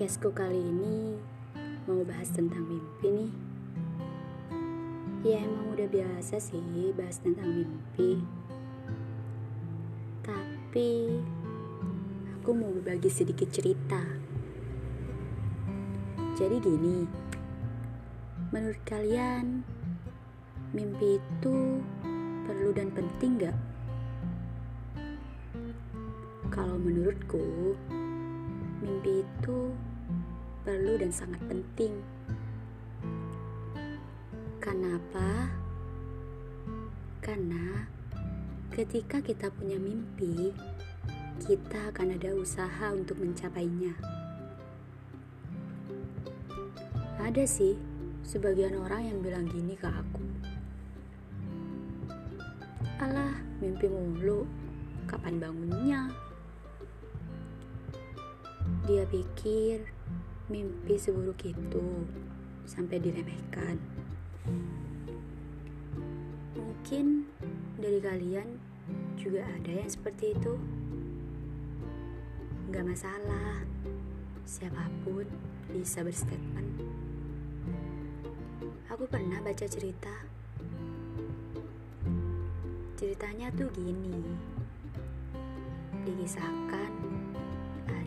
[0.00, 1.12] Podcastku kali ini
[1.84, 3.32] mau bahas tentang mimpi nih.
[5.28, 8.16] Ya emang udah biasa sih bahas tentang mimpi.
[10.24, 11.20] Tapi
[12.32, 14.00] aku mau berbagi sedikit cerita.
[16.32, 17.04] Jadi gini,
[18.56, 19.60] menurut kalian
[20.72, 21.84] mimpi itu
[22.48, 23.58] perlu dan penting gak?
[26.48, 27.76] Kalau menurutku,
[28.80, 29.89] mimpi itu
[30.70, 31.98] perlu dan sangat penting.
[34.62, 35.50] Kenapa?
[37.18, 37.90] Karena
[38.70, 40.54] ketika kita punya mimpi,
[41.42, 43.98] kita akan ada usaha untuk mencapainya.
[47.18, 47.74] Ada sih
[48.22, 50.22] sebagian orang yang bilang gini ke aku.
[53.02, 54.46] Alah, mimpi mulu.
[55.10, 56.14] Kapan bangunnya?
[58.86, 59.98] Dia pikir
[60.50, 61.86] mimpi seburuk itu
[62.66, 63.78] sampai diremehkan.
[66.58, 67.30] Mungkin
[67.78, 68.58] dari kalian
[69.14, 70.58] juga ada yang seperti itu.
[72.74, 73.62] Gak masalah,
[74.42, 75.26] siapa pun
[75.70, 76.82] bisa berstatement.
[78.90, 80.26] Aku pernah baca cerita.
[82.98, 84.18] Ceritanya tuh gini.
[86.02, 87.19] Dikisahkan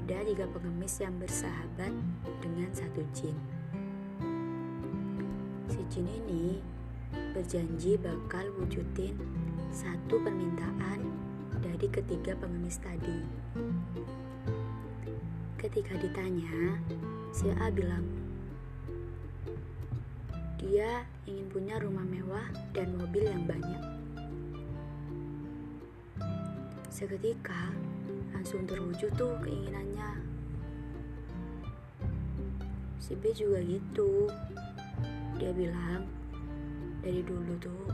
[0.03, 1.95] ada tiga pengemis yang bersahabat
[2.43, 3.31] dengan satu jin.
[5.71, 6.59] Si jin ini
[7.31, 9.15] berjanji bakal wujudin
[9.71, 11.07] satu permintaan
[11.63, 13.23] dari ketiga pengemis tadi.
[15.55, 16.83] Ketika ditanya,
[17.31, 18.03] si A bilang,
[20.59, 23.83] dia ingin punya rumah mewah dan mobil yang banyak.
[26.91, 27.71] Seketika,
[28.33, 30.19] langsung terwujud tuh keinginannya.
[32.97, 34.27] Si B juga gitu.
[35.37, 36.09] Dia bilang,
[37.03, 37.85] dari dulu tuh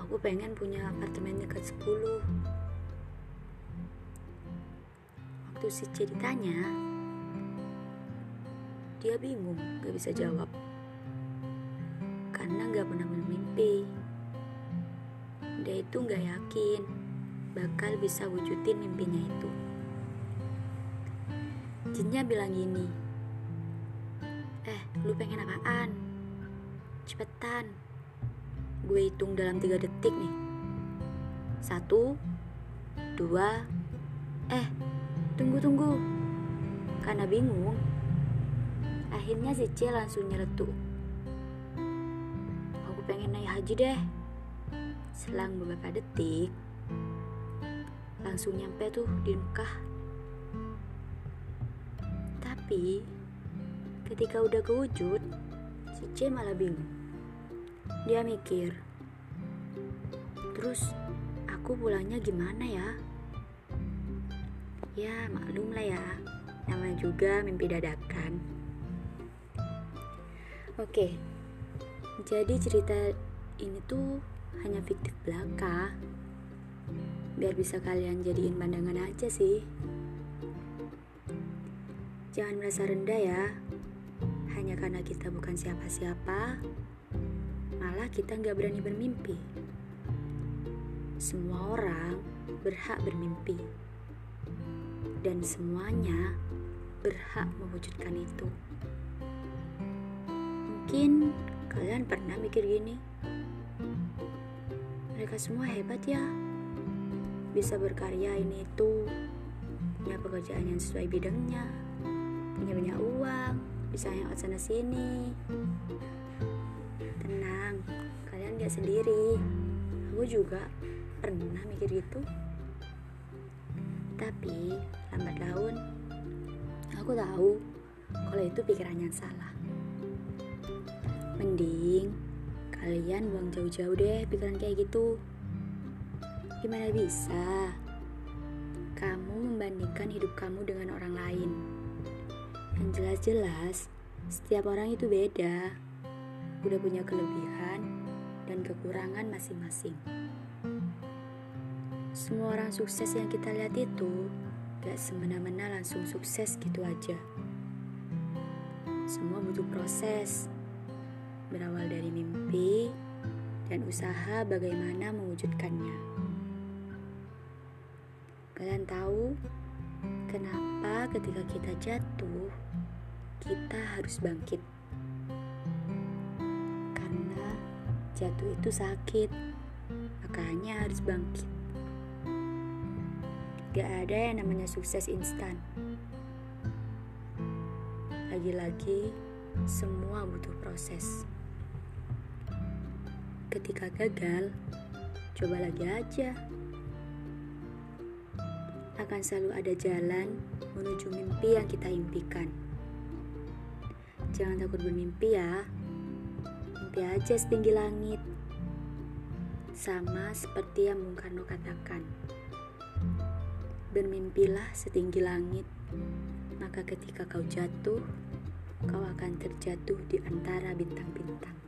[0.00, 2.24] aku pengen punya apartemen dekat 10.
[5.52, 6.64] Waktu si C ditanya,
[8.98, 10.48] dia bingung gak bisa jawab.
[12.34, 13.84] Karena gak pernah bermimpi.
[15.66, 16.82] Dia itu gak yakin
[17.52, 19.67] bakal bisa wujudin mimpinya itu.
[21.96, 23.08] Jinnya bilang gini,
[24.68, 25.88] Eh, lu pengen apaan?
[27.08, 27.72] Cepetan.
[28.84, 30.34] Gue hitung dalam tiga detik nih.
[31.64, 32.20] Satu,
[33.16, 33.64] dua,
[34.52, 34.68] eh,
[35.40, 35.96] tunggu-tunggu.
[37.00, 37.80] Karena bingung,
[39.08, 40.68] akhirnya si C langsung nyeletuk.
[42.92, 43.98] Aku pengen naik haji deh.
[45.16, 46.52] Selang beberapa detik,
[48.20, 49.87] langsung nyampe tuh di Mekah.
[52.68, 53.00] Tapi
[54.04, 55.24] ketika udah kewujud,
[55.96, 56.84] si C malah bingung.
[58.04, 58.76] Dia mikir,
[60.52, 60.92] terus
[61.48, 62.88] aku pulangnya gimana ya?
[65.00, 66.04] Ya maklum lah ya,
[66.68, 68.36] namanya juga mimpi dadakan.
[70.76, 71.16] Oke,
[72.28, 73.16] jadi cerita
[73.64, 74.20] ini tuh
[74.60, 75.96] hanya fiktif belaka.
[77.32, 79.64] Biar bisa kalian jadiin pandangan aja sih.
[82.38, 83.50] Jangan merasa rendah ya.
[84.54, 86.62] Hanya karena kita bukan siapa-siapa,
[87.82, 89.34] malah kita nggak berani bermimpi.
[91.18, 92.22] Semua orang
[92.62, 93.58] berhak bermimpi.
[95.26, 96.38] Dan semuanya
[97.02, 98.46] berhak mewujudkan itu.
[100.30, 101.34] Mungkin
[101.74, 102.94] kalian pernah mikir gini.
[105.18, 106.22] Mereka semua hebat ya.
[107.50, 109.10] Bisa berkarya ini itu,
[109.98, 111.87] punya pekerjaan yang sesuai bidangnya,
[112.58, 113.54] punya banyak uang,
[113.94, 115.30] bisa hangout sana sini.
[117.22, 117.80] Tenang,
[118.28, 119.38] kalian gak sendiri.
[120.12, 120.66] Aku juga
[121.22, 122.20] pernah mikir gitu.
[124.18, 124.74] Tapi
[125.14, 125.74] lambat laun,
[126.98, 127.50] aku tahu
[128.10, 129.54] kalau itu pikiran yang salah.
[131.38, 132.10] Mending
[132.74, 135.18] kalian buang jauh-jauh deh pikiran kayak gitu.
[136.58, 137.70] Gimana bisa?
[138.98, 141.77] Kamu membandingkan hidup kamu dengan orang lain.
[142.78, 143.76] Yang jelas-jelas,
[144.30, 145.74] setiap orang itu beda.
[146.62, 147.82] Udah punya kelebihan
[148.46, 149.94] dan kekurangan masing-masing.
[152.14, 154.30] Semua orang sukses yang kita lihat itu
[154.82, 157.18] gak semena-mena langsung sukses gitu aja.
[159.06, 160.46] Semua butuh proses,
[161.48, 162.92] berawal dari mimpi
[163.68, 165.96] dan usaha bagaimana mewujudkannya.
[168.56, 169.32] Kalian tahu
[170.28, 172.48] kenapa ketika kita jatuh,
[173.48, 174.60] kita harus bangkit.
[176.92, 177.48] Karena
[178.12, 179.32] jatuh itu sakit,
[180.20, 181.48] makanya harus bangkit.
[183.72, 185.56] Gak ada yang namanya sukses instan.
[188.28, 189.16] Lagi-lagi,
[189.64, 191.24] semua butuh proses.
[193.48, 194.52] Ketika gagal,
[195.32, 196.36] coba lagi aja.
[199.00, 200.36] Akan selalu ada jalan
[200.76, 202.67] menuju mimpi yang kita impikan.
[204.38, 205.66] Jangan takut bermimpi ya.
[206.78, 208.22] Mimpi aja setinggi langit.
[209.74, 212.06] Sama seperti yang Bung Karno katakan.
[213.90, 215.66] Bermimpilah setinggi langit,
[216.62, 217.98] maka ketika kau jatuh,
[218.86, 221.58] kau akan terjatuh di antara bintang-bintang.